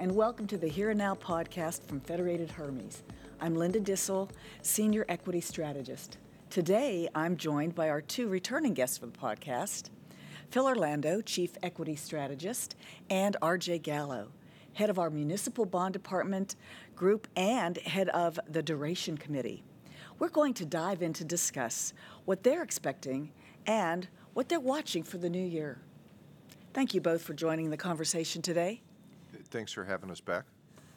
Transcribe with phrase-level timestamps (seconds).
[0.00, 3.02] and welcome to the Here and Now podcast from Federated Hermes.
[3.38, 4.30] I'm Linda Duessel,
[4.62, 6.16] Senior Equity Strategist.
[6.48, 9.90] Today, I'm joined by our two returning guests for the podcast
[10.50, 12.76] Phil Orlando, Chief Equity Strategist,
[13.10, 14.28] and RJ Gallo,
[14.72, 16.56] Head of our Municipal Bond Department
[16.96, 19.62] group and Head of the Duration Committee.
[20.18, 21.92] We're going to dive in to discuss
[22.24, 23.32] what they're expecting
[23.66, 25.76] and what they're watching for the new year.
[26.72, 28.80] Thank you both for joining the conversation today.
[29.50, 30.44] Thanks for having us back.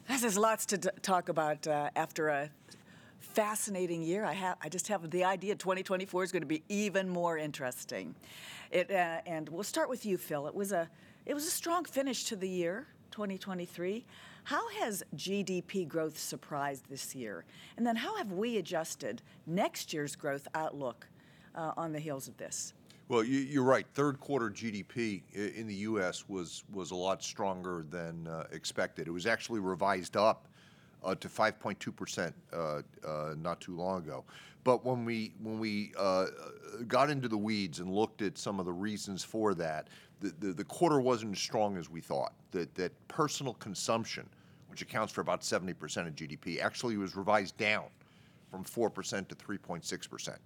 [0.08, 2.50] There's lots to talk about uh, after a
[3.20, 4.26] fascinating year.
[4.26, 8.14] I have, I just have the idea 2024 is going to be even more interesting.
[8.70, 10.46] It, uh, and we'll start with you, Phil.
[10.46, 10.88] It was a,
[11.26, 14.06] it was a strong finish to the year, 2023.
[14.44, 17.46] How has GDP growth surprised this year?
[17.78, 21.08] And then how have we adjusted next year's growth outlook
[21.56, 22.74] uh, on the heels of this?
[23.14, 23.86] Well, you, are right.
[23.94, 26.28] Third quarter GDP in the U.S.
[26.28, 29.08] was was a lot stronger than uh, expected.
[29.08, 30.48] It was actually revised up
[31.04, 32.82] uh, to 5.2 percent uh,
[33.38, 34.24] not too long ago.
[34.64, 35.94] But when we when we
[36.88, 41.00] got into the weeds and looked at some of the reasons for that, the, quarter
[41.00, 42.34] wasn't as strong as we thought.
[42.50, 44.28] That that personal consumption,
[44.70, 47.86] which accounts for about 70 percent of GDP, actually was revised down
[48.50, 50.40] from 4 percent to 3.6 percent.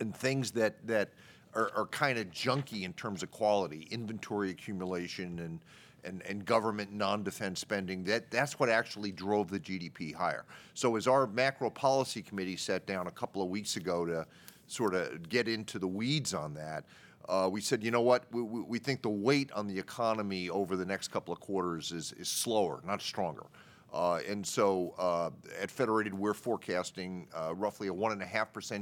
[0.00, 1.10] And things that that
[1.54, 5.60] are, are kind of junky in terms of quality, inventory accumulation and
[6.04, 8.04] and, and government non-defense spending.
[8.04, 10.44] That that's what actually drove the GDP higher.
[10.74, 14.26] So as our macro policy committee sat down a couple of weeks ago to
[14.66, 16.84] sort of get into the weeds on that,
[17.28, 20.76] uh, we said, you know what, we, we think the weight on the economy over
[20.76, 23.46] the next couple of quarters is, is slower, not stronger.
[23.92, 28.20] Uh, and so uh, at Federated, we're forecasting uh, roughly a 1.5%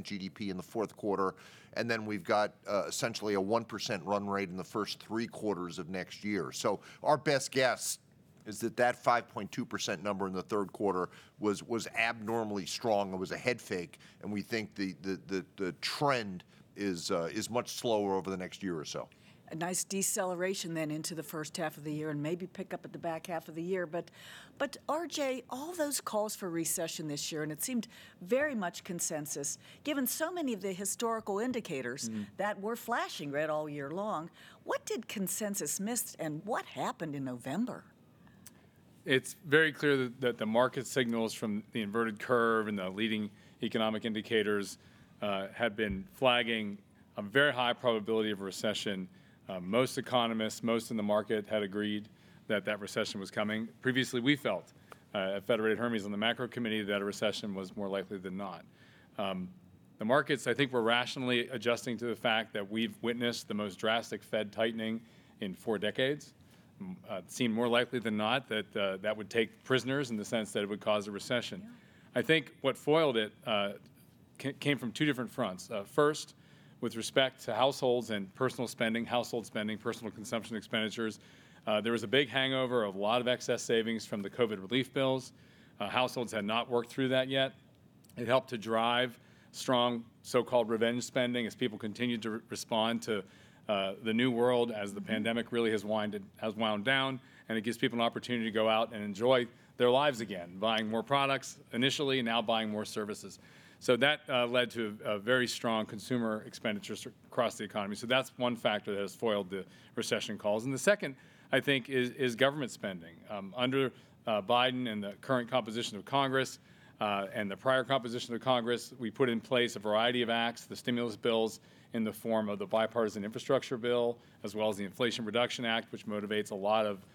[0.02, 1.34] GDP in the fourth quarter.
[1.74, 2.54] And then we've got
[2.86, 6.50] essentially a 1% run rate in the first three quarters of next year.
[6.50, 7.98] So our best guess
[8.46, 13.12] is that that 5.2% number in the third quarter was, was abnormally strong.
[13.12, 13.98] It was a head fake.
[14.22, 16.44] And we think the, the, the, the trend
[16.74, 19.08] is, is much slower over the next year or so
[19.50, 22.84] a nice deceleration then into the first half of the year and maybe pick up
[22.84, 23.86] at the back half of the year.
[23.86, 24.10] But,
[24.58, 27.88] but RJ, all those calls for recession this year, and it seemed
[28.20, 32.22] very much consensus, given so many of the historical indicators mm-hmm.
[32.36, 34.30] that were flashing red all year long.
[34.64, 37.84] What did consensus miss, and what happened in November?
[39.04, 43.30] It's very clear that, that the market signals from the inverted curve and the leading
[43.62, 44.78] economic indicators
[45.22, 46.78] uh, have been flagging
[47.16, 49.08] a very high probability of recession
[49.48, 52.08] uh, most economists, most in the market had agreed
[52.48, 53.68] that that recession was coming.
[53.80, 54.72] Previously, we felt
[55.14, 58.36] uh, at Federated Hermes on the macro committee that a recession was more likely than
[58.36, 58.64] not.
[59.18, 59.48] Um,
[59.98, 63.78] the markets, I think, were rationally adjusting to the fact that we've witnessed the most
[63.78, 65.00] drastic Fed tightening
[65.40, 66.34] in four decades.
[67.10, 70.24] Uh, it seemed more likely than not that uh, that would take prisoners in the
[70.24, 71.60] sense that it would cause a recession.
[71.64, 72.20] Yeah.
[72.20, 73.72] I think what foiled it uh,
[74.60, 75.70] came from two different fronts.
[75.70, 76.34] Uh, first,
[76.80, 81.18] with respect to households and personal spending, household spending, personal consumption expenditures.
[81.66, 84.60] Uh, there was a big hangover of a lot of excess savings from the COVID
[84.62, 85.32] relief bills.
[85.80, 87.52] Uh, households had not worked through that yet.
[88.16, 89.18] It helped to drive
[89.52, 93.22] strong so called revenge spending as people continued to re- respond to
[93.68, 97.62] uh, the new world as the pandemic really has, winded, has wound down, and it
[97.62, 99.46] gives people an opportunity to go out and enjoy
[99.76, 103.38] their lives again, buying more products initially, and now buying more services.
[103.80, 107.94] So that uh, led to a, a, very strong consumer expenditures across the economy.
[107.94, 110.64] So that's one factor that has foiled the recession calls.
[110.64, 111.14] And the second,
[111.52, 113.14] I think, is, is government spending.
[113.30, 113.92] Um, under
[114.26, 116.58] uh, Biden and the current composition of Congress
[117.00, 120.64] uh, and the prior composition of Congress, we put in place a variety of acts,
[120.64, 121.60] the stimulus bills
[121.94, 125.90] in the form of the bipartisan infrastructure bill, as well as the Inflation Reduction Act,
[125.92, 127.06] which motivates a lot of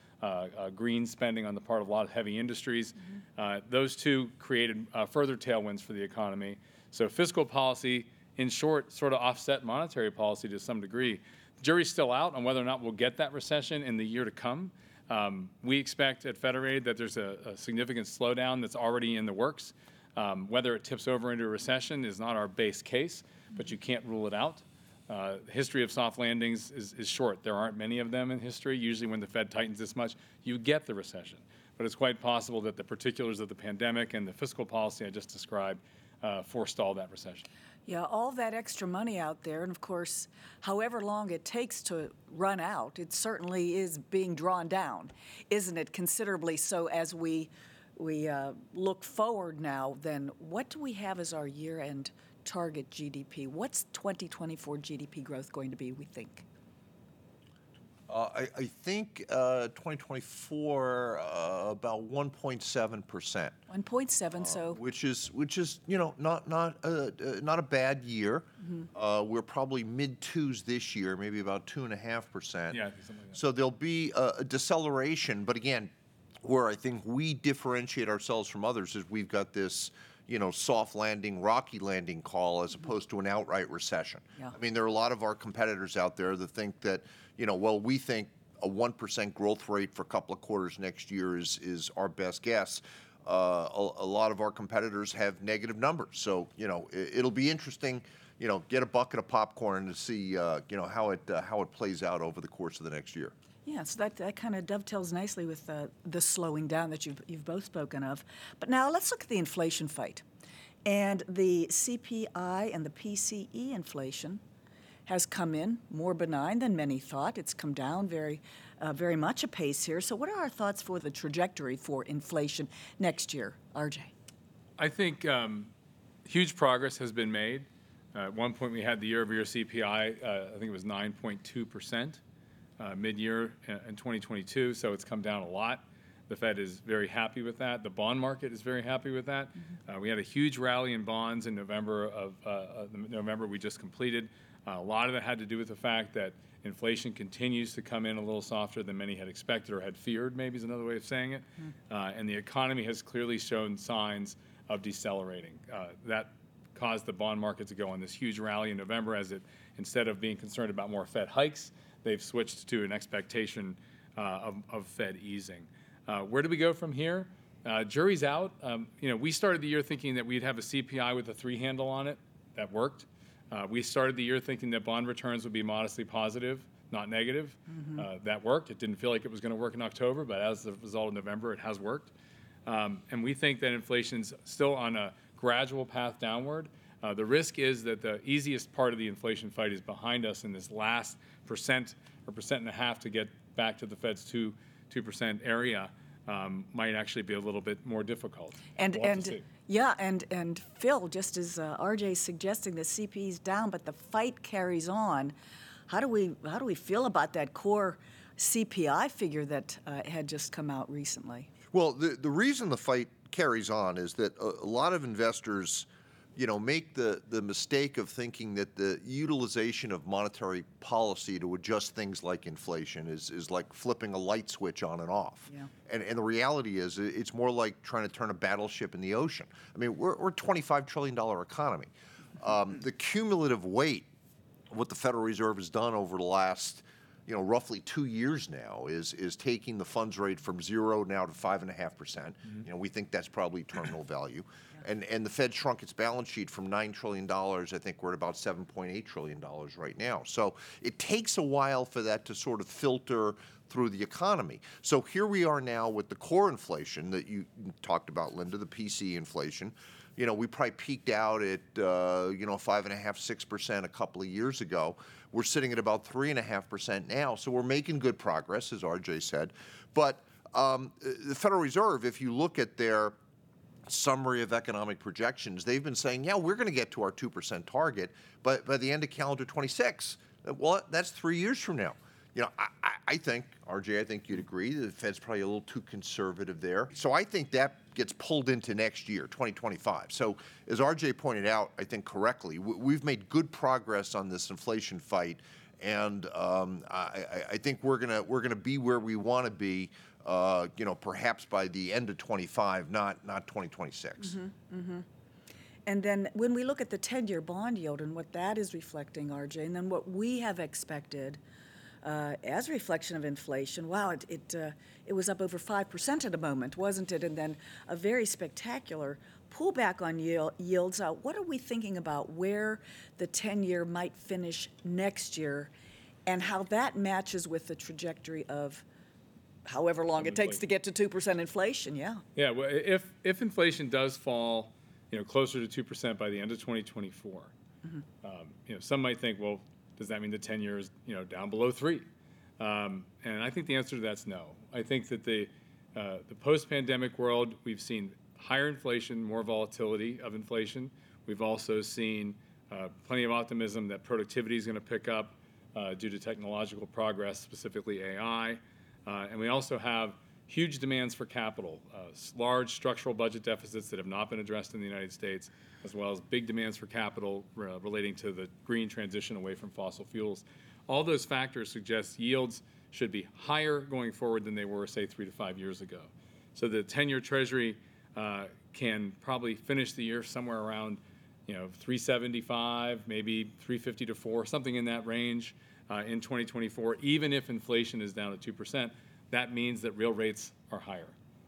[0.75, 2.93] green spending on the part of a lot of heavy industries.
[2.93, 3.41] Mm-hmm.
[3.41, 6.57] Uh, those two created further tailwinds for the economy.
[6.91, 8.05] So fiscal policy,
[8.37, 11.19] in short, sort of offset monetary policy to some degree.
[11.57, 14.25] The jury's still out on whether or not we'll get that recession in the year
[14.25, 14.71] to come.
[15.09, 19.33] Um, we expect at Federated that there's a, a, significant slowdown that's already in the
[19.33, 19.73] works.
[20.15, 23.23] Um, whether it tips over into a recession is not our base case,
[23.55, 24.61] but you can't rule it out.
[25.09, 27.43] Uh, history of soft landings is, is short.
[27.43, 28.77] There aren't many of them in history.
[28.77, 31.37] Usually, when the Fed tightens this much, you get the recession.
[31.77, 35.09] But it's quite possible that the particulars of the pandemic and the fiscal policy I
[35.09, 35.81] just described
[36.21, 37.45] uh, forestall that recession.
[37.85, 40.29] Yeah, all that extra money out there, and of course,
[40.61, 45.11] however long it takes to run out, it certainly is being drawn down,
[45.49, 45.91] isn't it?
[45.91, 47.49] Considerably so as we
[47.97, 49.97] we uh, look forward now.
[50.01, 52.11] Then, what do we have as our year-end
[52.43, 53.47] target GDP?
[53.47, 56.45] What's 2024 GDP growth going to be, we think?
[58.09, 65.57] Uh, I, I think uh, 2024 uh, about 1.7 percent, 1.7, so which is which
[65.57, 67.09] is you know not not uh, uh,
[67.41, 68.43] not a bad year.
[68.95, 72.75] Uh, we're probably mid twos this year, maybe about two and a half percent.
[72.75, 73.37] Yeah, something like that.
[73.37, 75.89] So there'll be a, a deceleration, but again,
[76.43, 79.91] where I think we differentiate ourselves from others is we've got this,
[80.27, 84.21] you know, soft landing, rocky landing call as opposed to an outright recession.
[84.39, 84.49] Yeah.
[84.55, 87.01] I mean, there are a lot of our competitors out there that think that,
[87.37, 88.27] you know, well, we think
[88.61, 92.07] a one percent growth rate for a couple of quarters next year is is our
[92.07, 92.81] best guess.
[93.27, 97.31] Uh, a, a lot of our competitors have negative numbers, so you know it, it'll
[97.31, 98.01] be interesting.
[98.39, 101.41] You know, get a bucket of popcorn to see, uh, you know, how it uh,
[101.41, 103.31] how it plays out over the course of the next year.
[103.65, 107.21] Yeah, so that, that kind of dovetails nicely with uh, the slowing down that you've,
[107.27, 108.25] you've both spoken of.
[108.59, 110.21] But now let's look at the inflation fight.
[110.85, 114.39] And the CPI and the PCE inflation
[115.05, 117.37] has come in more benign than many thought.
[117.37, 118.41] It's come down very,
[118.81, 120.01] uh, very much a pace here.
[120.01, 122.67] So, what are our thoughts for the trajectory for inflation
[122.99, 123.99] next year, RJ?
[124.77, 125.67] I think um,
[126.27, 127.65] huge progress has been made.
[128.15, 130.23] Uh, at one point, we had the year-over-year CPI.
[130.23, 132.19] Uh, I think it was 9.2 percent
[132.95, 134.73] mid-year in in 2022.
[134.73, 135.85] So it's come down a lot.
[136.29, 137.83] The Fed is very happy with that.
[137.83, 139.49] The bond market is very happy with that.
[139.87, 142.65] Uh, we had a huge rally in bonds in November of uh, uh,
[143.09, 144.29] November we just completed.
[144.65, 146.33] Uh, a lot of that had to do with the fact that
[146.63, 150.37] inflation continues to come in a little softer than many had expected or had feared.
[150.37, 151.43] Maybe is another way of saying it.
[151.91, 154.37] Uh, and the economy has clearly shown signs
[154.69, 155.59] of decelerating.
[155.71, 156.31] Uh, that
[156.73, 159.41] caused the bond market to go on this huge rally in November as it,
[159.77, 163.75] instead of being concerned about more Fed hikes, they've switched to an expectation
[164.17, 165.65] uh, of, of Fed easing.
[166.07, 167.27] Uh, where do we go from here?
[167.65, 168.51] Uh, jury's out.
[168.61, 171.33] Um, you know, we started the year thinking that we'd have a CPI with a
[171.33, 172.17] three handle on it.
[172.55, 173.05] That worked.
[173.51, 177.55] Uh, we started the year thinking that bond returns would be modestly positive, not negative.
[177.99, 178.69] Uh, that worked.
[178.69, 181.07] It didn't feel like it was going to work in October, but as a result
[181.07, 182.11] of November, it has worked.
[182.67, 186.67] Um, and we think that inflation's still on a gradual path downward.
[187.01, 190.45] Uh, the risk is that the easiest part of the inflation fight is behind us
[190.45, 191.17] in this last
[191.53, 191.93] percent
[192.27, 194.51] or percent and a half to get back to the Fed's two
[194.89, 195.87] two percent area
[196.27, 198.55] um, might actually be a little bit more difficult.
[198.77, 203.29] And We'll and yeah, and and Phil, just as uh, RJ is suggesting, the CP
[203.29, 205.31] is down, but the fight carries on.
[205.85, 207.99] How do we how do we feel about that core
[208.37, 211.49] CPI figure that uh, had just come out recently?
[211.71, 215.85] Well, the, the reason the fight carries on is that a, a lot of investors,
[216.35, 221.53] you know, make the, the mistake of thinking that the utilization of monetary policy to
[221.55, 225.51] adjust things like inflation is, is like flipping a light switch on and off.
[225.53, 225.63] Yeah.
[225.91, 229.13] And, and the reality is it's more like trying to turn a battleship in the
[229.13, 229.45] ocean.
[229.75, 231.87] I mean, we're, we're a $25 trillion economy.
[232.43, 234.05] Um, the cumulative weight
[234.71, 236.83] of what the Federal Reserve has done over the last,
[237.27, 241.25] you know, roughly two years now is is taking the funds rate from zero now
[241.25, 242.35] to five and a half percent.
[242.65, 244.43] You know, we think that's probably terminal value,
[244.85, 247.73] and and the Fed shrunk its balance sheet from nine trillion dollars.
[247.73, 250.23] I think we're at about seven point eight trillion dollars right now.
[250.25, 253.35] So it takes a while for that to sort of filter
[253.69, 254.61] through the economy.
[254.81, 257.45] So here we are now with the core inflation that you
[257.81, 259.71] talked about, Linda, the PC inflation
[260.15, 263.43] you know, we probably peaked out at, uh, you know, five and a half, six
[263.43, 264.95] percent a couple of years ago.
[265.31, 268.71] We're sitting at about three and a half percent now, so we're making good progress,
[268.71, 269.53] as RJ said.
[269.93, 270.19] But
[270.53, 273.13] um, the Federal Reserve, if you look at their
[273.87, 277.65] summary of economic projections, they've been saying, yeah, we're going to get to our 2%
[277.65, 278.11] target,
[278.43, 280.17] but by the end of calendar 26,
[280.57, 281.93] well, that's three years from now.
[282.35, 282.67] You know, I,
[283.07, 286.89] I- think, RJ, I think you'd agree, the Fed's probably a little too conservative there.
[286.93, 290.05] So I think that gets pulled into next year, 2025.
[290.11, 290.35] So
[290.67, 295.37] as RJ pointed out, I think correctly, we've made good progress on this inflation fight,
[295.79, 299.89] and um, I- I think we're gonna we're gonna be where we want to be.
[300.25, 304.37] Uh, you know, perhaps by the end of 25, not not 2026.
[305.85, 308.73] And then when we look at the 10 year bond yield and what that is
[308.73, 311.37] reflecting, RJ, and then what we have expected
[312.05, 314.71] uh, as reflection of inflation, wow, it, it, uh,
[315.05, 317.23] it was up over 5% at a moment, wasn't it?
[317.23, 317.57] And then
[317.89, 319.17] a very spectacular
[319.53, 321.01] pullback on yield, yields.
[321.01, 322.79] Uh, what are we thinking about where
[323.17, 325.69] the 10 year might finish next year
[326.25, 328.83] and how that matches with the trajectory of
[329.65, 331.95] however long it takes to get to 2% inflation?
[331.95, 332.15] Yeah.
[332.35, 334.71] Yeah, well, if if inflation does fall,
[335.11, 337.41] you know, closer to two percent by the end of 2024,
[338.23, 338.31] um,
[338.67, 339.59] you know, some might think, well,
[339.97, 342.01] does that mean the 10 years, you know, down below three?
[342.59, 344.43] Um, and I think the answer to that's no.
[344.73, 345.47] I think that the
[345.95, 350.89] uh, the post-pandemic world, we've seen higher inflation, more volatility of inflation.
[351.27, 352.33] We've also seen
[352.71, 355.35] uh, plenty of optimism that productivity is going to pick up.
[355.75, 358.57] uh, due to technological progress, specifically AI.
[359.05, 360.13] Uh, and we also have
[360.45, 361.99] huge demands for capital, uh,
[362.37, 365.49] large structural budget deficits that have not been addressed in the United States,
[365.83, 369.69] as well as big demands for capital uh, relating to the green transition away from
[369.71, 370.43] fossil fuels.
[370.87, 375.25] All those factors suggest yields should be higher going forward than they were, say, three
[375.25, 375.99] to five years ago.
[376.53, 377.75] So the 10-year Treasury
[378.15, 380.97] uh, can probably finish the year somewhere around,
[381.47, 385.55] you know, 375, maybe 350 to 4, something in that range
[385.89, 386.97] uh, in 2024.
[387.01, 388.89] Even if inflation is down at 2%,
[389.31, 391.07] that means that real rates are higher.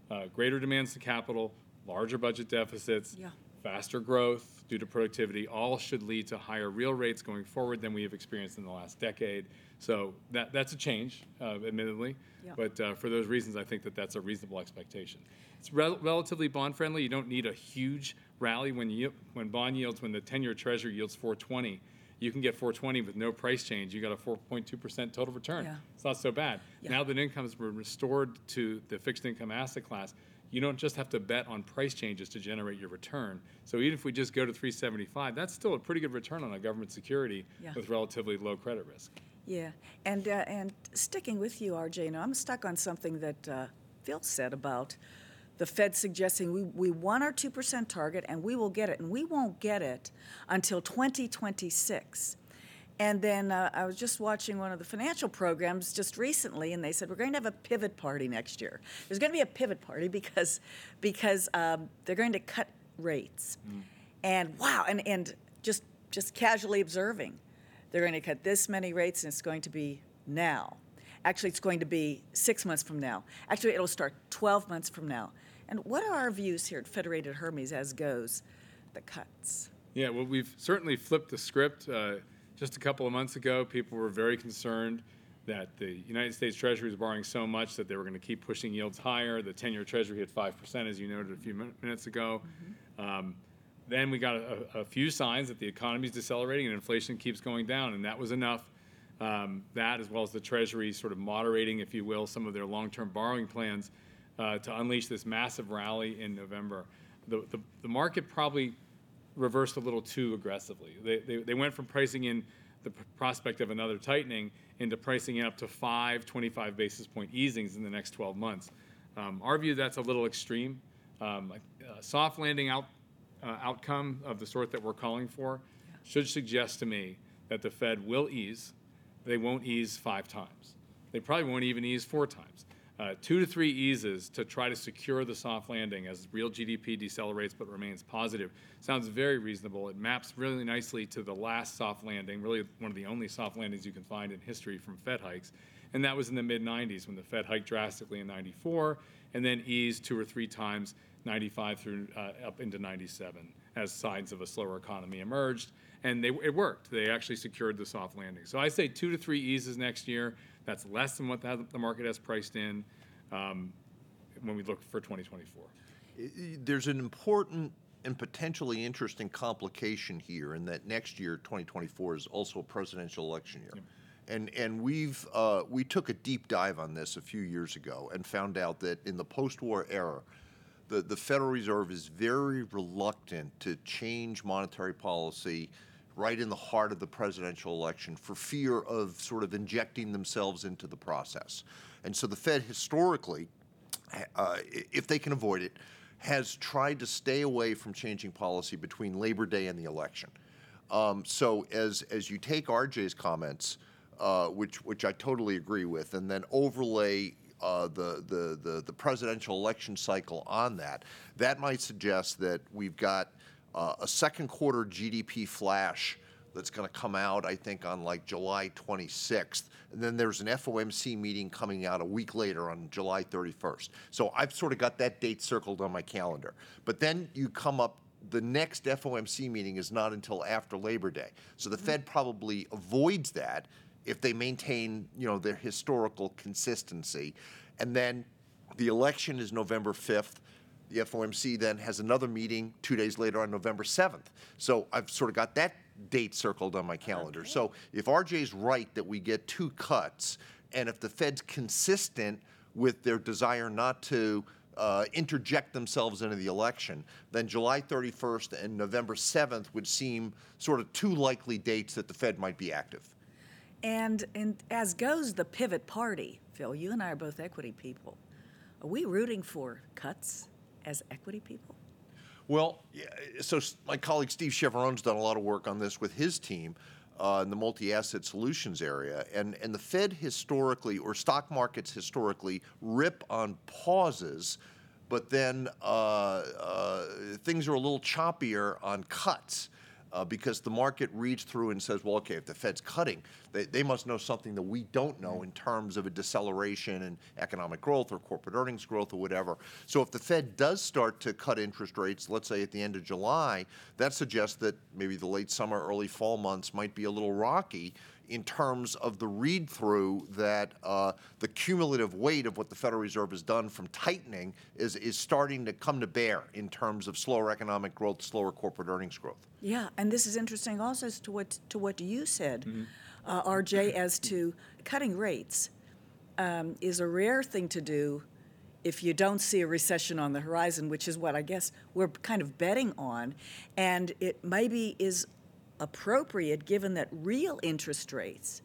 [0.09, 1.53] Uh, greater demands to capital,
[1.87, 3.29] larger budget deficits, Yeah.
[3.63, 7.93] faster growth due to productivity, all should lead to higher real rates going forward than
[7.93, 9.45] we have experienced in the last decade.
[9.79, 12.15] So that, that's a change, uh, admittedly.
[12.43, 12.53] Yeah.
[12.55, 15.19] But uh, for those reasons, I think that that's a reasonable expectation.
[15.59, 17.01] It's rel- relatively bond friendly.
[17.03, 20.93] You don't need a huge rally when you, when bond yields, when the 10-year Treasury
[20.93, 21.81] yields 420,
[22.25, 23.93] you can get 420 with no price change.
[23.93, 25.63] You got a 4.2% total return.
[25.65, 25.75] Yeah.
[25.93, 26.59] It's not so bad.
[26.81, 26.89] Yeah.
[26.91, 30.15] Now that incomes were restored to the fixed income asset class,
[30.49, 33.39] you don't just have to bet on price changes to generate your return.
[33.63, 36.53] So even if we just go to 375, that's still a pretty good return on
[36.53, 37.73] a government security Yeah.
[37.75, 39.11] with relatively low credit risk.
[39.47, 39.69] Yeah,
[40.05, 43.65] and uh, and sticking with you, RJ, now I'm stuck on something that uh,
[44.03, 44.95] Phil said about
[45.57, 49.09] the Fed suggesting we, we want our 2% target and we will get it, and
[49.09, 50.11] we won't get it
[50.49, 52.37] until 2026.
[52.97, 56.83] And then uh, I was just watching one of the financial programs just recently, and
[56.83, 58.79] they said we're going to have a pivot party next year.
[59.07, 60.61] There's going to be a pivot party because
[61.01, 63.57] because um, they're going to cut rates,
[64.23, 67.37] and wow, and and just just casually observing,
[67.91, 70.77] they're going to cut this many rates, and it's going to be now.
[71.25, 73.23] Actually, it's going to be six months from now.
[73.49, 75.31] Actually, it'll start 12 months from now.
[75.67, 78.43] And what are our views here at Federated Hermes as goes
[78.93, 79.71] the cuts?
[79.95, 81.89] Yeah, well, we've certainly flipped the script.
[81.89, 82.17] Uh,
[82.55, 85.01] just a couple of months ago, people were very concerned
[85.47, 88.45] that the United States Treasury was borrowing so much that they were going to keep
[88.45, 89.41] pushing yields higher.
[89.41, 92.41] The 10 year Treasury hit 5%, as you noted a few min- minutes ago.
[92.99, 93.35] Um,
[93.87, 97.41] then we got a, a few signs that the economy is decelerating and inflation keeps
[97.41, 98.69] going down, and that was enough.
[99.21, 102.53] Um, that, as well as the Treasury sort of moderating, if you will, some of
[102.53, 103.91] their long term borrowing plans
[104.37, 106.85] uh, to unleash this massive rally in November.
[107.27, 107.43] The,
[107.83, 108.73] market probably
[109.35, 110.91] reversed a little too aggressively.
[111.03, 112.43] They, they, they went from pricing in
[112.83, 117.75] the prospect of another tightening into pricing in up to five 25 basis point easings
[117.75, 118.69] in the next 12 months.
[119.17, 120.79] Um, our view, that's a little extreme.
[121.19, 122.85] Um, a, a soft landing out,
[123.41, 125.61] uh, outcome of the sort that we're calling for
[126.03, 127.17] should suggest to me
[127.49, 128.73] that the Fed will ease.
[129.25, 130.75] They won't ease five times.
[131.11, 132.65] They probably won't even ease four times.
[132.97, 136.97] Uh, two to three eases to try to secure the soft landing as real GDP
[136.97, 139.89] decelerates but remains positive sounds very reasonable.
[139.89, 143.57] It maps really nicely to the last soft landing, really one of the only soft
[143.57, 145.51] landings you can find in history from Fed hikes.
[145.93, 148.97] And that was in the mid 90s when the Fed hiked drastically in 94
[149.33, 154.31] and then eased two or three times 95 through uh, up into 97 as signs
[154.31, 155.71] of a slower economy emerged.
[156.05, 156.91] And they, it worked.
[156.91, 158.45] They actually secured the soft landing.
[158.45, 160.35] So I say two to three eases next year.
[160.63, 162.85] That's less than what the, the market has priced in
[163.31, 163.73] um,
[164.43, 165.63] when we look for 2024.
[166.63, 167.71] There's an important
[168.03, 173.61] and potentially interesting complication here in that next year, 2024, is also a presidential election
[173.63, 173.83] year.
[174.27, 178.11] And, and we've, uh, we took a deep dive on this a few years ago
[178.13, 180.21] and found out that in the post-war era,
[180.87, 185.67] the, the Federal Reserve is very reluctant to change monetary policy
[186.15, 190.63] right in the heart of the presidential election for fear of sort of injecting themselves
[190.65, 191.63] into the process.
[192.03, 193.47] And so the Fed historically,
[194.35, 194.57] uh,
[194.91, 195.77] if they can avoid it,
[196.19, 200.29] has tried to stay away from changing policy between Labor Day and the election.
[200.91, 203.79] Um, so as as you take RJ's comments,
[204.19, 208.93] uh, which which I totally agree with, and then overlay uh, the, the the the
[208.93, 211.03] presidential election cycle on that,
[211.37, 213.31] that might suggest that we've got
[213.75, 216.17] uh, a second quarter GDP flash
[216.55, 219.63] that's going to come out, I think, on like July 26th.
[219.91, 223.89] And then there's an FOMC meeting coming out a week later on July 31st.
[224.09, 226.53] So I've sort of got that date circled on my calendar.
[226.85, 227.97] But then you come up,
[228.29, 231.31] the next FOMC meeting is not until after Labor Day.
[231.57, 233.67] So the Fed probably avoids that
[234.05, 237.33] if they maintain, you know, their historical consistency.
[237.79, 238.23] And then
[238.77, 240.35] the election is November 5th.
[240.89, 244.25] The FOMC then has another meeting two days later on November 7th.
[244.57, 245.75] So I've sort of got that
[246.09, 247.45] date circled on my calendar.
[247.45, 250.37] So if RJ's right that we get two cuts,
[250.73, 252.41] and if the Fed's consistent
[252.75, 254.43] with their desire not to
[254.77, 260.79] uh, interject themselves into the election, then July 31st and November 7th would seem sort
[260.79, 263.01] of two likely dates that the Fed might be active.
[263.83, 268.17] And, and as goes the pivot party, Phil, you and I are both equity people.
[268.81, 270.47] Are we rooting for cuts
[270.85, 271.75] as equity people?
[272.47, 272.83] Well,
[273.41, 276.75] so my colleague Steve Chiavarone's done a lot of work on this with his team
[277.19, 282.61] uh, in the multi-asset solutions area, and and the Fed historically or stock markets historically
[282.81, 284.57] rip on pauses,
[285.09, 287.05] but then uh, uh,
[287.43, 289.69] things are a little choppier on cuts.
[290.15, 293.65] Uh, because the market reads through and says, well, okay, if the Fed's cutting, they,
[293.65, 297.81] they must know something that we don't know in terms of a deceleration in economic
[297.81, 299.57] growth or corporate earnings growth or whatever.
[299.87, 302.95] So if the Fed does start to cut interest rates, let's say at the end
[302.95, 303.65] of July,
[303.97, 307.93] that suggests that maybe the late summer, early fall months might be a little rocky
[308.29, 313.01] in terms of the read through that uh, the cumulative weight of what the Federal
[313.01, 317.17] Reserve has done from tightening is, is starting to come to bear in terms of
[317.17, 319.47] slower economic growth, slower corporate earnings growth.
[319.61, 322.65] Yeah, and this is interesting also as to what to what you said,
[323.25, 324.53] uh, RJ, as to
[324.83, 325.69] cutting rates
[326.37, 328.23] um, is a rare thing to do
[328.83, 332.07] if you don't see a recession on the horizon, which is what I guess we're
[332.07, 333.33] kind of betting on,
[333.75, 335.25] and it maybe is
[335.79, 338.61] appropriate given that real interest rates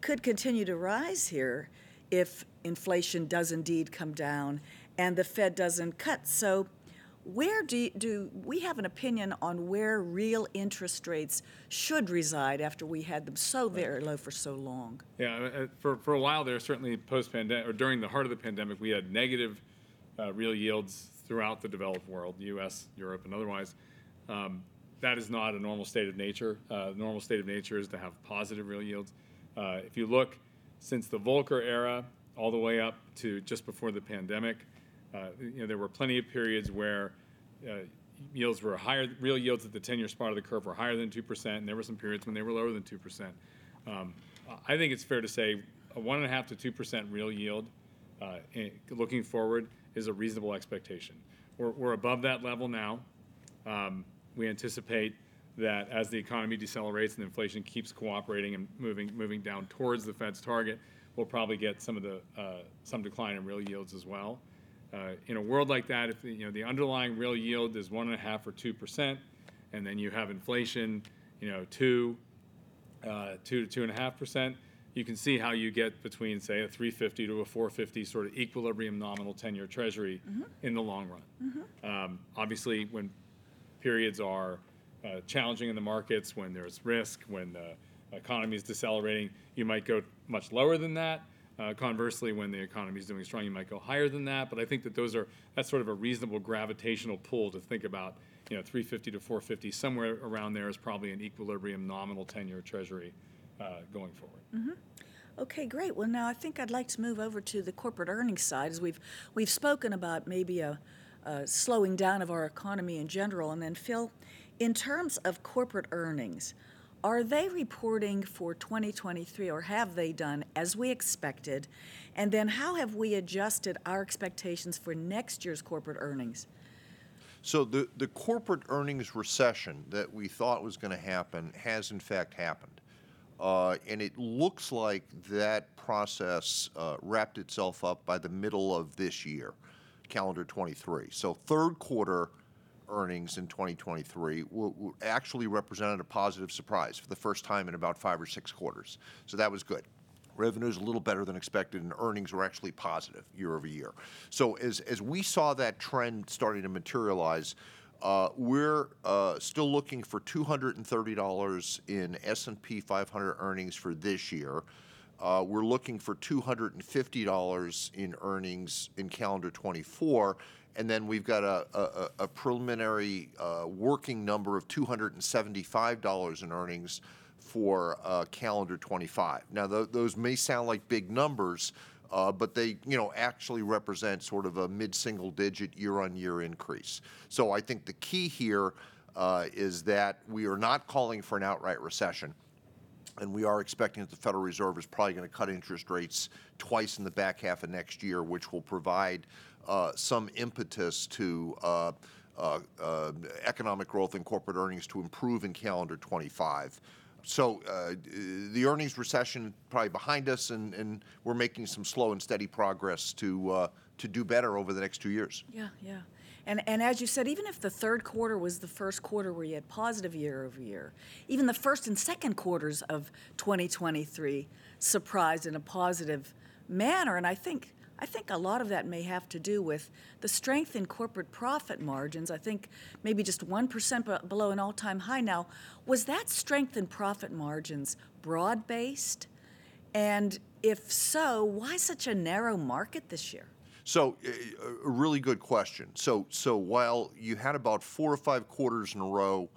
[0.00, 1.68] could continue to rise here
[2.10, 4.60] if inflation does indeed come down
[4.98, 6.26] and the Fed doesn't cut.
[6.26, 6.66] So,
[7.24, 12.60] where do, you, do we have an opinion on where real interest rates should reside
[12.60, 15.00] after we had them so very low for so long?
[15.18, 18.36] Yeah, for, for a while there, certainly post pandemic or during the heart of the
[18.36, 19.62] pandemic, we had negative
[20.18, 23.76] uh, real yields throughout the developed world, U.S., Europe, and otherwise.
[24.28, 24.64] Um,
[25.02, 26.56] that is not a normal state of nature.
[26.70, 29.12] Uh, normal state of nature is to have positive real yields.
[29.56, 30.38] Uh, if you look
[30.78, 32.04] since the Volcker era
[32.36, 34.56] all the way up to just before the pandemic,
[35.12, 37.12] uh, you know, there were plenty of periods where
[37.68, 37.74] uh,
[38.32, 41.10] yields were higher, real yields at the 10-year spot of the curve were higher than
[41.10, 43.26] 2%, and there were some periods when they were lower than 2%.
[43.86, 44.14] Um,
[44.68, 45.60] I think it's fair to say
[45.96, 47.66] a 1.5 to 2% real yield
[48.22, 51.16] uh, in- looking forward is a reasonable expectation.
[51.58, 53.00] We're, we're above that level now.
[53.66, 54.04] Um,
[54.36, 55.14] we anticipate
[55.58, 60.12] that as the economy decelerates and inflation keeps cooperating and moving moving down towards the
[60.12, 60.78] Fed's target,
[61.16, 64.38] we'll probably get some of the uh, some decline in real yields as well.
[64.94, 68.06] Uh, in a world like that, if you know the underlying real yield is one
[68.06, 69.18] and a half or two percent,
[69.72, 71.02] and then you have inflation,
[71.40, 72.16] you know two,
[73.06, 74.56] uh, two to two and a half percent,
[74.94, 78.34] you can see how you get between say a 350 to a 450 sort of
[78.34, 80.20] equilibrium nominal 10-year Treasury
[80.62, 81.22] in the long run.
[81.82, 83.10] Um, obviously, when
[83.82, 84.58] periods are
[85.04, 87.74] uh, challenging in the markets, when there's risk, when the
[88.16, 91.22] economy is decelerating, you might go much lower than that.
[91.58, 94.48] Uh, conversely, when the economy is doing strong, you might go higher than that.
[94.48, 97.84] But I think that those are that's sort of a reasonable gravitational pull to think
[97.84, 98.16] about.
[98.50, 103.12] You know, 350 to 450, somewhere around there is probably an equilibrium nominal 10-year Treasury
[103.60, 104.40] uh, going forward.
[105.38, 105.96] Okay, great.
[105.96, 108.80] Well, now I think I'd like to move over to the corporate earnings side, as
[108.80, 109.00] we've
[109.34, 110.78] we've spoken about maybe a,
[111.24, 114.10] a slowing down of our economy in general, and then Phil,
[114.58, 116.54] in terms of corporate earnings,
[117.04, 121.66] are they reporting for 2023, or have they done as we expected?
[122.14, 126.46] And then how have we adjusted our expectations for next year's corporate earnings?
[127.42, 131.98] So the, the corporate earnings recession that we thought was going to happen has in
[131.98, 132.80] fact happened.
[133.40, 138.94] Uh, and it looks like that process uh, wrapped itself up by the middle of
[138.94, 139.54] this year,
[140.08, 141.08] calendar 23.
[141.10, 142.30] So third quarter
[142.88, 147.74] earnings in 2023 w- w- actually represented a positive surprise for the first time in
[147.74, 148.98] about five or six quarters.
[149.26, 149.82] So that was good.
[150.36, 153.92] Revenue is a little better than expected, and earnings were actually positive year over year.
[154.30, 157.54] So as, as we saw that trend starting to materialize,
[158.02, 164.62] uh, we're uh, still looking for $230 in S&P 500 earnings for this year.
[165.22, 170.36] Uh, we're looking for $250 in earnings in calendar 24,
[170.74, 177.02] and then we've got a, a, a preliminary uh, working number of $275 in earnings
[177.38, 179.42] for uh, calendar 25.
[179.52, 181.72] Now, th- those may sound like big numbers,
[182.10, 187.00] uh, but they, you know, actually represent sort of a mid-single-digit year-on-year increase.
[187.28, 188.74] So I think the key here
[189.14, 192.34] uh, is that we are not calling for an outright recession.
[193.18, 196.30] And we are expecting that the Federal Reserve is probably going to cut interest rates
[196.58, 199.26] twice in the back half of next year, which will provide
[199.68, 201.92] uh, some impetus to uh,
[202.38, 203.12] uh, uh,
[203.44, 206.80] economic growth and corporate earnings to improve in calendar 25.
[207.24, 207.94] So uh,
[208.52, 213.12] the earnings recession probably behind us, and, and we're making some slow and steady progress
[213.14, 215.44] to uh, to do better over the next two years.
[215.52, 215.98] Yeah, yeah.
[216.46, 219.44] And, and as you said, even if the third quarter was the first quarter where
[219.44, 220.92] you had positive year over year,
[221.28, 226.34] even the first and second quarters of 2023 surprised in a positive
[226.68, 227.16] manner.
[227.16, 229.88] And I think, I think a lot of that may have to do with
[230.20, 232.28] the strength in corporate profit margins.
[232.28, 232.68] I think
[233.04, 235.46] maybe just 1% below an all time high now.
[235.86, 239.28] Was that strength in profit margins broad based?
[239.94, 243.46] And if so, why such a narrow market this year?
[243.84, 244.16] So,
[244.84, 245.88] a really good question.
[245.94, 249.48] So, so while you had about four or five quarters in a row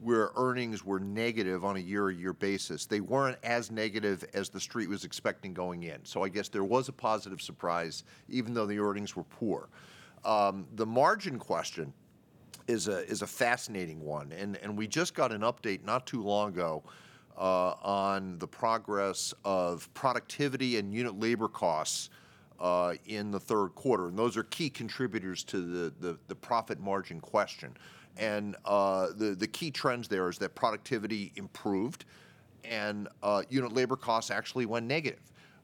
[0.00, 4.88] where earnings were negative on a year-to-year basis, they weren't as negative as the street
[4.88, 6.02] was expecting going in.
[6.04, 9.68] So, I guess there was a positive surprise, even though the earnings were poor.
[10.24, 11.92] Um, the margin question
[12.68, 16.22] is a is a fascinating one, and and we just got an update not too
[16.22, 16.82] long ago.
[17.38, 22.08] Uh, on the progress of productivity and unit labor costs
[23.06, 24.08] in the third quarter.
[24.08, 27.76] And those are key contributors to the, profit margin question.
[28.16, 32.04] And uh, the, key trends there is that productivity improved
[32.64, 35.20] and uh, unit labor costs actually went negative.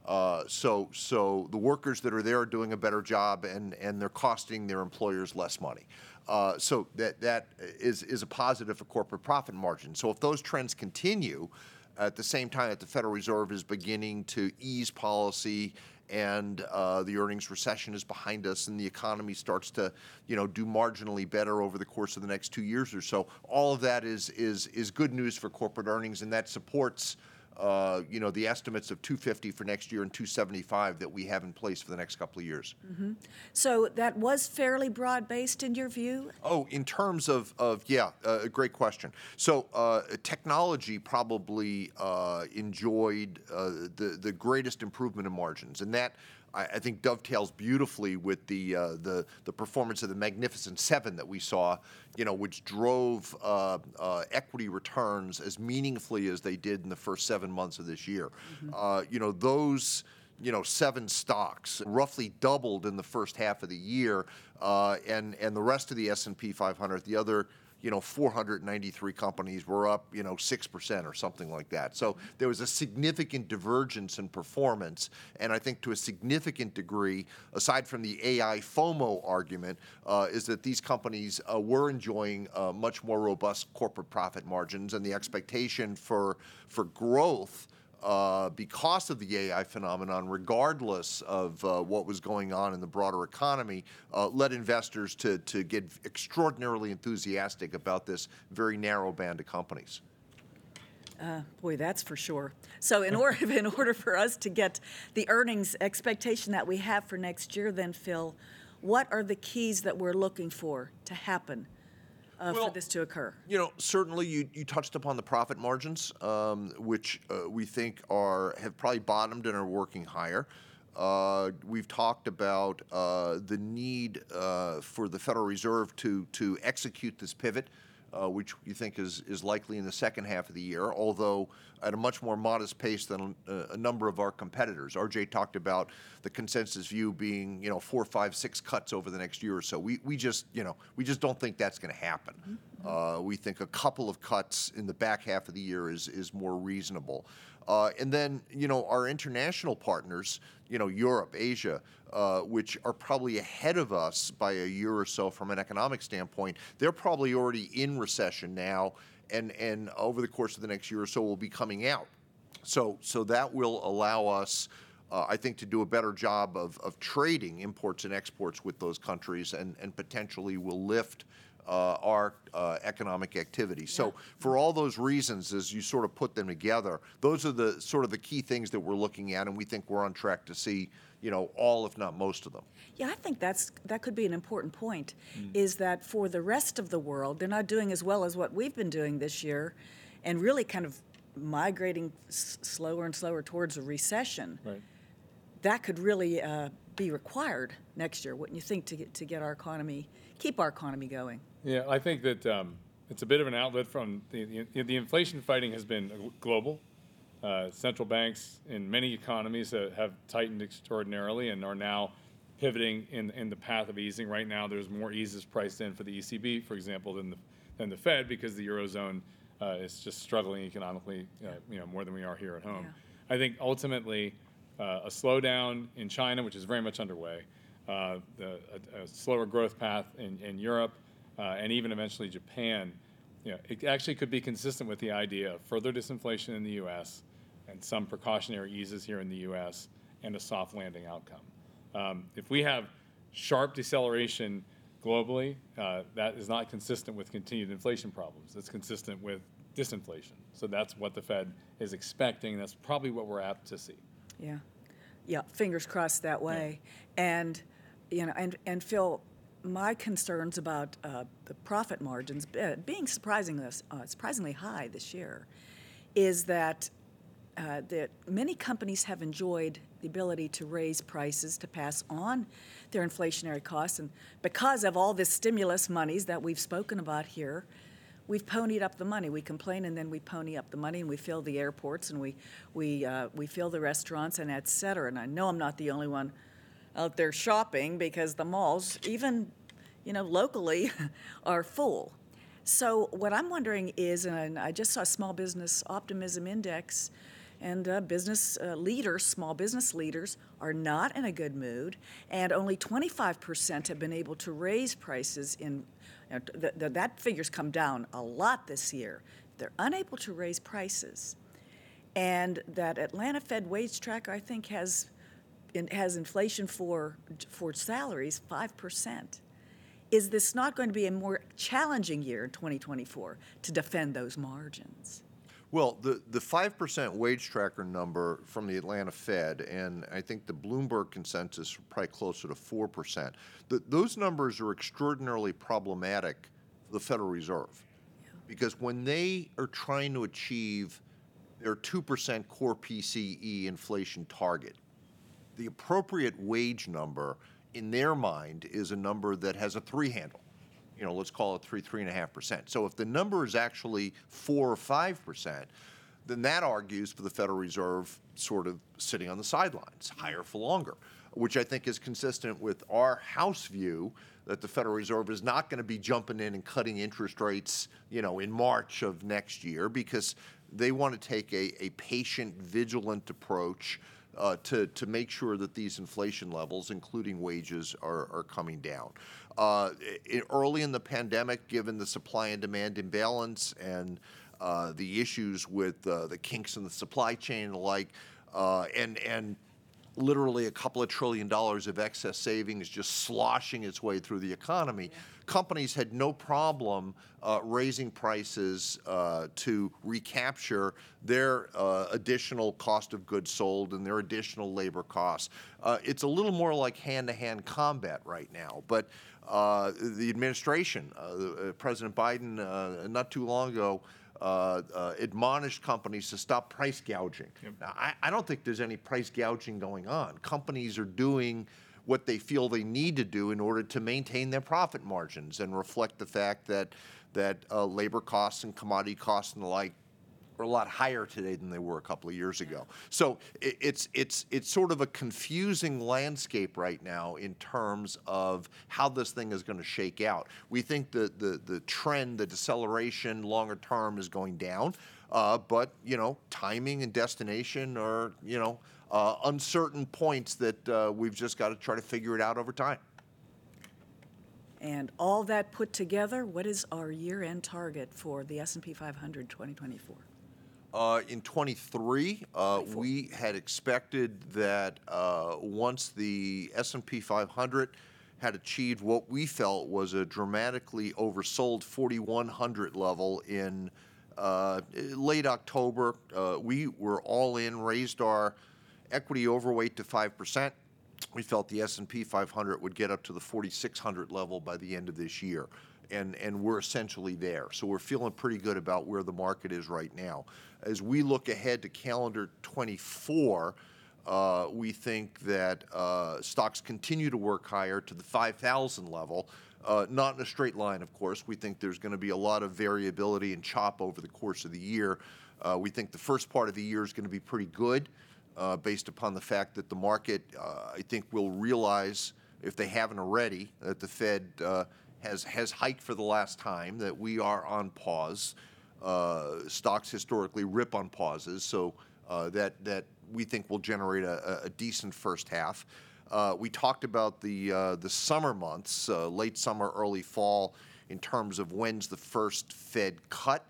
[0.07, 4.01] Uh, so, so the workers that are there are doing a better job and, and
[4.01, 5.87] they're costing their employers less money.
[6.29, 9.95] Uh, so that, that is, is a positive for corporate profit margin.
[9.95, 11.49] So if those trends continue,
[11.99, 15.75] at the same time that the Federal Reserve is beginning to ease policy
[16.11, 19.93] and uh, the earnings recession is behind us and the economy starts to
[20.27, 23.27] you know do marginally better over the course of the next two years or so.
[23.45, 27.17] All of that is is is good news for corporate earnings and that supports
[27.57, 31.45] uh, you know, the estimates of 250 for next year and 275 that we have
[31.45, 32.75] in place for the next couple of years.
[32.91, 33.13] Mm-hmm.
[33.53, 36.31] So that was fairly broad based in your view?
[36.43, 39.13] Oh, in terms of, of yeah, uh, a great question.
[39.37, 46.15] So uh, technology probably uh, enjoyed uh, the, the greatest improvement in margins, and that
[46.55, 51.17] I, I think dovetails beautifully with the uh, the the performance of the Magnificent Seven
[51.17, 51.79] that we saw,
[52.17, 56.97] you know, which drove uh, uh, equity returns as meaningfully as they did in the
[56.97, 58.31] first seven months of this year.
[58.65, 58.71] Mm-hmm.
[58.75, 60.05] Uh, you know, those
[60.41, 64.27] you know seven stocks roughly doubled in the first half of the year,
[64.61, 67.49] uh, and and the rest of the S and P 500, the other
[67.83, 71.97] you know, 493 companies were up, you know, 6% or something like that.
[71.97, 75.11] So there was a significant divergence in performance.
[75.41, 80.47] And I think to a significant degree, aside from the AI FOMO argument, uh, is
[80.47, 85.13] that these companies uh, were enjoying uh, much more robust corporate profit margins and the
[85.13, 86.37] expectation for,
[86.69, 87.67] for growth
[88.03, 92.87] uh, because of the AI phenomenon, regardless of uh, what was going on in the
[92.87, 99.41] broader economy, uh, led investors to, to get extraordinarily enthusiastic about this very narrow band
[99.41, 100.01] of companies.
[101.21, 102.53] Uh, boy, that's for sure.
[102.81, 104.81] So, in order in order for us to get
[105.15, 108.35] the earnings expectation that we have for next year, then Phil,
[108.81, 111.69] what are the keys that we're looking for to happen
[112.43, 113.33] uh, well, for this to occur?
[113.49, 118.03] You know, certainly you, you touched upon the profit margins, um, which uh, we think
[118.11, 120.47] are have probably bottomed and are working higher.
[120.97, 127.19] Uh, we've talked about uh, the need uh, for the Federal Reserve to to execute
[127.19, 127.69] this pivot
[128.13, 131.49] uh, which you think is, is likely in the second half of the year, although
[131.83, 134.95] at a much more modest pace than uh, a number of our competitors.
[134.95, 135.91] RJ talked about
[136.23, 139.63] the consensus view being, you know, four, five, six cuts over the next year or
[139.63, 139.79] so.
[139.79, 142.35] We, we just, you know, we just don't think that's going to happen.
[142.41, 142.87] Mm-hmm.
[142.87, 146.09] Uh, we think a couple of cuts in the back half of the year is,
[146.09, 147.27] is more reasonable.
[147.69, 151.81] Uh, and then, you know, our international partners, you know, Europe, Asia,
[152.13, 156.03] uh, which are probably ahead of us by a year or so from an economic
[156.03, 158.93] standpoint, they're probably already in recession now,
[159.31, 162.07] and and over the course of the next year or so will be coming out.
[162.63, 164.69] So so that will allow us.
[165.11, 168.79] Uh, I think to do a better job of, of trading imports and exports with
[168.79, 171.27] those countries and, and potentially will lift
[171.67, 173.87] uh, our uh, economic activity.
[173.87, 177.81] So for all those reasons, as you sort of put them together, those are the
[177.81, 180.45] sort of the key things that we're looking at, and we think we're on track
[180.47, 182.65] to see, you know, all if not most of them.
[182.97, 185.15] Yeah, I think that's that could be an important point.
[185.39, 185.57] Mm.
[185.57, 188.53] Is that for the rest of the world, they're not doing as well as what
[188.53, 189.75] we've been doing this year,
[190.25, 191.01] and really kind of
[191.37, 194.59] migrating s- slower and slower towards a recession.
[194.65, 194.83] Right.
[195.63, 199.43] That could really uh, be required next year, wouldn't you think, to get to get
[199.43, 201.41] our economy, keep our economy going?
[201.65, 202.75] Yeah, I think that um,
[203.09, 206.81] it's a bit of an outlet from the, the, the inflation fighting has been global.
[207.43, 212.13] Uh, central banks in many economies uh, have tightened extraordinarily and are now
[212.61, 214.29] pivoting in, in the path of easing.
[214.29, 217.37] Right now, there's more eases priced in for the ECB, for example, than the,
[217.79, 219.21] than the Fed because the Eurozone
[219.61, 222.85] uh, is just struggling economically, uh, you know, more than we are here at home.
[222.85, 223.35] Yeah.
[223.35, 224.35] I think ultimately
[224.79, 227.43] uh, a slowdown in China, which is very much underway,
[227.89, 228.59] uh, the,
[228.95, 230.93] a, a slower growth path in, in Europe,
[231.39, 232.93] uh, and even eventually Japan,
[233.45, 236.73] you know, it actually could be consistent with the idea of further disinflation in the
[236.73, 237.23] U.S.
[237.69, 239.89] and some precautionary eases here in the U.S.
[240.23, 241.41] and a soft landing outcome.
[241.95, 242.87] Um, if we have
[243.33, 244.65] sharp deceleration
[245.05, 248.55] globally, uh, that is not consistent with continued inflation problems.
[248.57, 249.43] It's consistent with
[249.75, 250.33] disinflation.
[250.53, 252.59] So that's what the Fed is expecting.
[252.59, 253.97] That's probably what we're apt to see.
[254.39, 254.59] Yeah,
[255.27, 255.43] yeah.
[255.53, 256.81] Fingers crossed that way.
[257.17, 257.61] And
[258.11, 259.23] you know, and and Phil,
[259.65, 265.47] my concerns about uh, the profit margins uh, being surprisingly uh, surprisingly high this year
[266.15, 266.91] is that
[267.57, 272.47] uh, that many companies have enjoyed the ability to raise prices to pass on
[272.91, 277.67] their inflationary costs, and because of all this stimulus monies that we've spoken about here,
[278.27, 279.29] we've ponied up the money.
[279.29, 282.21] We complain and then we pony up the money and we fill the airports and
[282.21, 282.35] we
[282.75, 285.09] we uh, we fill the restaurants and et cetera.
[285.09, 286.33] And I know I'm not the only one
[286.97, 289.51] out there shopping because the malls, even
[290.05, 290.91] you know locally,
[291.45, 292.13] are full.
[292.65, 297.11] So what I'm wondering is, and I just saw Small Business Optimism Index
[297.61, 301.97] and uh, business uh, leaders, small business leaders, are not in a good mood,
[302.31, 305.85] and only 25% have been able to raise prices in.
[306.31, 309.23] You know, th- th- that figure's come down a lot this year.
[309.59, 311.37] They're unable to raise prices,
[312.17, 315.09] and that Atlanta Fed wage tracker, I think, has
[315.75, 317.17] in, has inflation for
[317.49, 319.41] for salaries five percent.
[320.11, 324.37] Is this not going to be a more challenging year in 2024 to defend those
[324.37, 325.23] margins?
[325.71, 330.53] Well, the, the 5% wage tracker number from the Atlanta Fed, and I think the
[330.53, 333.33] Bloomberg consensus are probably closer to 4%,
[333.89, 336.51] those numbers are extraordinarily problematic
[336.87, 337.87] for the Federal Reserve.
[338.47, 341.01] Because when they are trying to achieve
[341.59, 344.77] their 2% core PCE inflation target,
[345.57, 347.37] the appropriate wage number
[347.75, 350.41] in their mind is a number that has a three handle
[351.03, 352.71] you know, let's call it three, three and a half percent.
[352.71, 355.67] So if the number is actually four or five percent,
[356.27, 360.59] then that argues for the Federal Reserve sort of sitting on the sidelines, higher for
[360.59, 360.95] longer,
[361.33, 364.13] which I think is consistent with our House view
[364.47, 367.89] that the Federal Reserve is not going to be jumping in and cutting interest rates,
[368.11, 370.37] you know, in March of next year because
[370.73, 374.01] they want to take a, a patient, vigilant approach
[374.37, 379.11] uh, to, to make sure that these inflation levels, including wages, are, are coming down.
[379.59, 379.91] Uh,
[380.51, 384.19] early in the pandemic, given the supply and demand imbalance and
[384.61, 388.09] uh, the issues with uh, the kinks in the supply chain and the like,
[388.55, 389.57] uh, and and
[390.17, 394.53] literally a couple of trillion dollars of excess savings just sloshing its way through the
[394.53, 395.11] economy.
[395.11, 395.19] Yeah.
[395.47, 400.95] Companies had no problem uh, raising prices uh, to recapture
[401.25, 405.51] their uh, additional cost of goods sold and their additional labor costs.
[405.83, 408.85] Uh, it's a little more like hand to hand combat right now.
[408.87, 409.09] But
[409.49, 414.01] uh, the administration, uh, President Biden, not too long ago,
[414.43, 417.53] uh, uh, admonished companies to stop price gouging.
[417.63, 417.75] Yep.
[417.81, 420.37] Now, I, I, don't think there's any price gouging going on.
[420.39, 421.69] Companies are doing
[422.07, 425.77] what they feel they need to do in order to maintain their profit margins and
[425.77, 426.89] reflect the fact that
[427.35, 429.93] that uh, labor costs and commodity costs and the like
[430.59, 432.87] are a lot higher today than they were a couple of years ago.
[433.11, 438.69] So it, it's it's it's sort of a confusing landscape right now in terms of
[438.89, 440.49] how this thing is going to shake out.
[440.71, 444.95] We think the the the trend, the deceleration, longer term is going down,
[445.31, 448.79] uh, but you know, timing and destination are you know
[449.11, 452.73] uh, uncertain points that uh, we've just got to try to figure it out over
[452.73, 452.99] time.
[454.81, 460.17] And all that put together, what is our year-end target for the S&P 500 2024?
[460.95, 467.97] Uh, in 23, uh, we had expected that uh, once the S&P 500
[468.41, 473.91] had achieved what we felt was a dramatically oversold 4100 level in
[474.37, 478.55] uh, late October, uh, we were all in, raised our
[479.11, 480.73] equity overweight to 5%.
[481.33, 485.09] We felt the S&P 500 would get up to the 4600 level by the end
[485.09, 485.69] of this year.
[486.13, 487.69] And, and we're essentially there.
[487.73, 490.45] So we're feeling pretty good about where the market is right now
[490.83, 493.75] as we look ahead to calendar 24,
[494.27, 499.49] uh, we think that uh, stocks continue to work higher to the 5,000 level.
[499.85, 501.45] Uh, not in a straight line, of course.
[501.47, 504.65] We think there's going to be a lot of variability and chop over the course
[504.65, 505.19] of the year.
[505.79, 508.09] We think the first part of the year is going to be pretty good
[508.83, 513.73] based upon the fact that the market, I think, will realize, if they haven't already,
[513.81, 514.45] that the Fed
[515.23, 518.55] has, has hiked for the last time, that we are on pause.
[519.03, 521.93] Uh, stocks historically rip on pauses, so
[522.29, 525.87] uh, that that we think will generate a, a decent first half.
[526.31, 530.75] Uh, we talked about the uh, the summer months, uh, late summer, early fall,
[531.09, 533.67] in terms of when's the first Fed cut,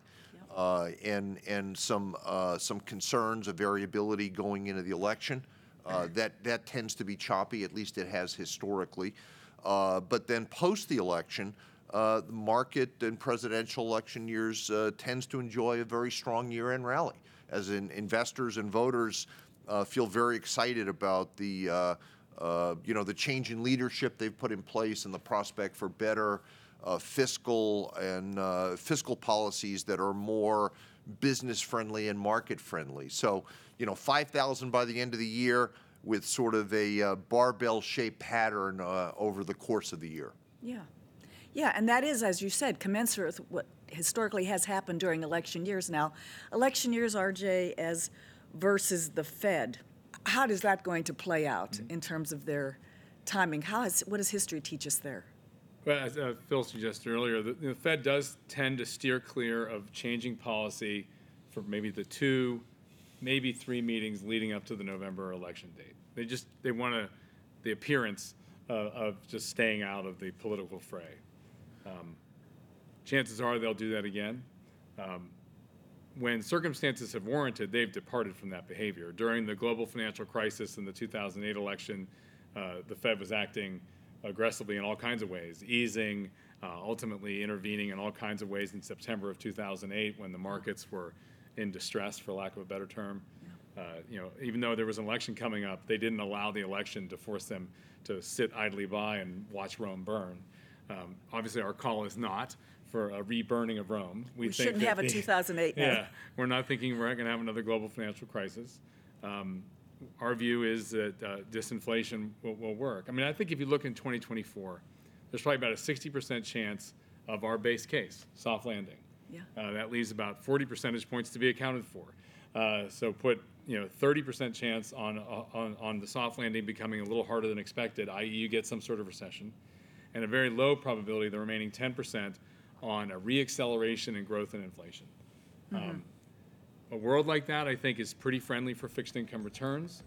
[0.55, 5.45] uh, and and some uh, some concerns of variability going into the election.
[5.85, 7.65] Uh, that that tends to be choppy.
[7.65, 9.15] At least it has historically.
[9.65, 11.55] Uh, but then post the election,
[11.93, 16.87] uh, the market in presidential election years uh, tends to enjoy a very strong year-end
[16.87, 17.17] rally,
[17.51, 19.27] as in investors and voters
[19.87, 21.97] feel very excited about the
[22.85, 26.41] you know the change in leadership they've put in place and the prospect for better
[26.85, 30.73] uh, fiscal and uh, fiscal policies that are more
[31.21, 33.09] business friendly and market friendly.
[33.09, 33.45] So
[33.79, 35.71] you know 5,000 by the end of the year
[36.05, 40.33] with sort of a uh, barbell shaped pattern uh, over the course of the year.
[40.63, 40.81] Yeah.
[41.55, 45.67] Yeah, and that is, as you said, commensurate with what historically has happened during election
[45.67, 46.15] years now.
[46.53, 48.11] Election years, RJ, as
[48.55, 49.79] versus the Fed.
[50.25, 52.79] How is that going to play out in terms of their
[53.27, 53.63] timing?
[53.63, 55.25] How How is, what does history teach us there?
[55.85, 59.93] Well, as uh, Phil suggested earlier, the, the Fed does tend to steer clear of
[59.93, 61.09] changing policy
[61.51, 62.63] for maybe the two,
[63.23, 65.95] maybe three meetings leading up to the November election date.
[66.15, 67.09] They just they want to
[67.63, 68.35] the appearance
[68.69, 71.15] uh, of just staying out of the political fray.
[71.87, 72.17] Um,
[73.05, 74.43] chances are they'll do that again.
[74.99, 75.31] Um,
[76.19, 79.13] when circumstances have warranted, they've departed from that behavior.
[79.13, 82.07] During the global financial crisis and the 2008 election,
[82.55, 83.81] uh, the Fed was acting
[84.25, 86.31] aggressively in all kinds of ways, easing,
[86.63, 90.93] uh, ultimately intervening in all kinds of ways in September of 2008 when the markets
[90.93, 91.15] were
[91.57, 93.23] in distress, for lack of a better term.
[93.77, 96.61] Uh, you know, even though there was an election coming up, they didn't allow the
[96.61, 97.69] election to force them
[98.05, 100.39] to sit idly by and watch Rome burn.
[100.91, 102.55] Um, obviously, our call is not
[102.87, 104.27] for a reburning of Rome.
[104.37, 105.83] We, think shouldn't have a the- 2008 now.
[105.83, 108.81] Yeah, we're not thinking we're going to have another global financial crisis.
[109.23, 109.63] Um,
[110.21, 113.07] our view is that uh, disinflation will, will work.
[113.09, 114.83] I mean, I think if you look in 2024,
[115.31, 116.93] there's probably about a 60% chance
[117.29, 118.97] of our base case, soft landing.
[119.33, 119.41] Yeah.
[119.57, 122.05] Uh, that leaves about 40 percentage points to be accounted for.
[122.55, 127.05] Uh, so put you know 30% chance on, on on the soft landing becoming a
[127.05, 129.53] little harder than expected, i.e., you get some sort of recession,
[130.15, 132.35] and a very low probability the remaining 10%
[132.83, 135.07] on a reacceleration in growth and inflation.
[135.73, 136.03] Um,
[136.91, 140.03] a world like that, I think, is pretty friendly for fixed income returns.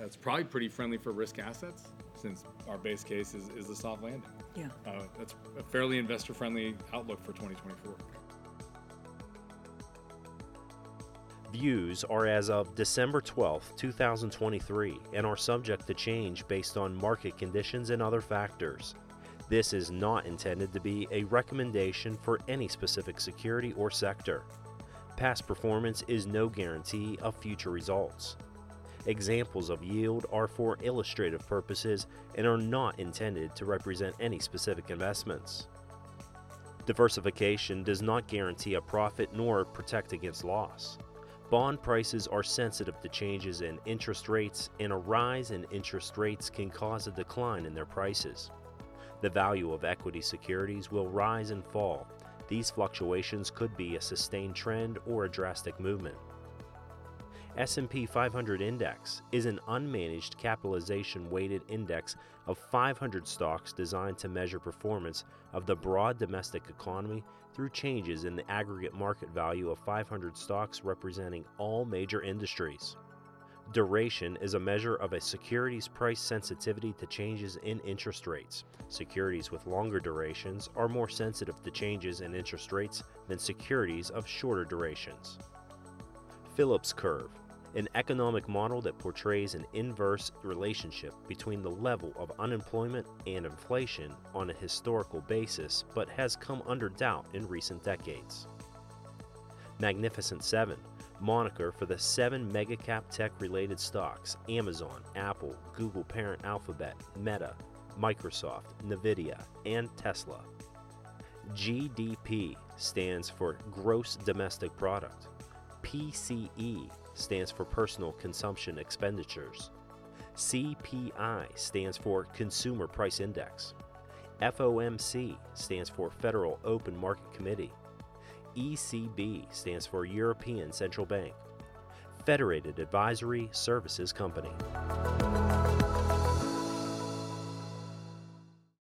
[0.00, 3.76] Uh, It's probably pretty friendly for risk assets, since our base case is, is the
[3.76, 4.22] soft landing.
[4.56, 4.68] Yeah.
[4.86, 7.94] Uh, that's a fairly investor friendly outlook for 2024.
[11.52, 17.36] Views are as of December 12, 2023, and are subject to change based on market
[17.36, 18.94] conditions and other factors.
[19.50, 24.44] This is not intended to be a recommendation for any specific security or sector.
[25.18, 28.36] Past performance is no guarantee of future results.
[29.04, 34.88] Examples of yield are for illustrative purposes and are not intended to represent any specific
[34.88, 35.66] investments.
[36.86, 40.96] Diversification does not guarantee a profit nor protect against loss.
[41.52, 46.48] Bond prices are sensitive to changes in interest rates, and a rise in interest rates
[46.48, 48.50] can cause a decline in their prices.
[49.20, 52.06] The value of equity securities will rise and fall.
[52.48, 56.16] These fluctuations could be a sustained trend or a drastic movement.
[57.58, 64.58] S&P 500 index is an unmanaged capitalization weighted index of 500 stocks designed to measure
[64.58, 70.34] performance of the broad domestic economy through changes in the aggregate market value of 500
[70.34, 72.96] stocks representing all major industries.
[73.74, 78.64] Duration is a measure of a security's price sensitivity to changes in interest rates.
[78.88, 84.26] Securities with longer durations are more sensitive to changes in interest rates than securities of
[84.26, 85.38] shorter durations.
[86.54, 87.30] Phillips curve,
[87.74, 94.12] an economic model that portrays an inverse relationship between the level of unemployment and inflation
[94.34, 98.46] on a historical basis, but has come under doubt in recent decades.
[99.78, 100.76] Magnificent Seven,
[101.20, 107.54] moniker for the seven megacap tech related stocks Amazon, Apple, Google parent Alphabet, Meta,
[108.00, 110.42] Microsoft, Nvidia, and Tesla.
[111.54, 115.28] GDP stands for Gross Domestic Product.
[115.82, 119.70] PCE stands for Personal Consumption Expenditures.
[120.36, 123.74] CPI stands for Consumer Price Index.
[124.40, 127.72] FOMC stands for Federal Open Market Committee.
[128.56, 131.32] ECB stands for European Central Bank.
[132.24, 134.50] Federated Advisory Services Company.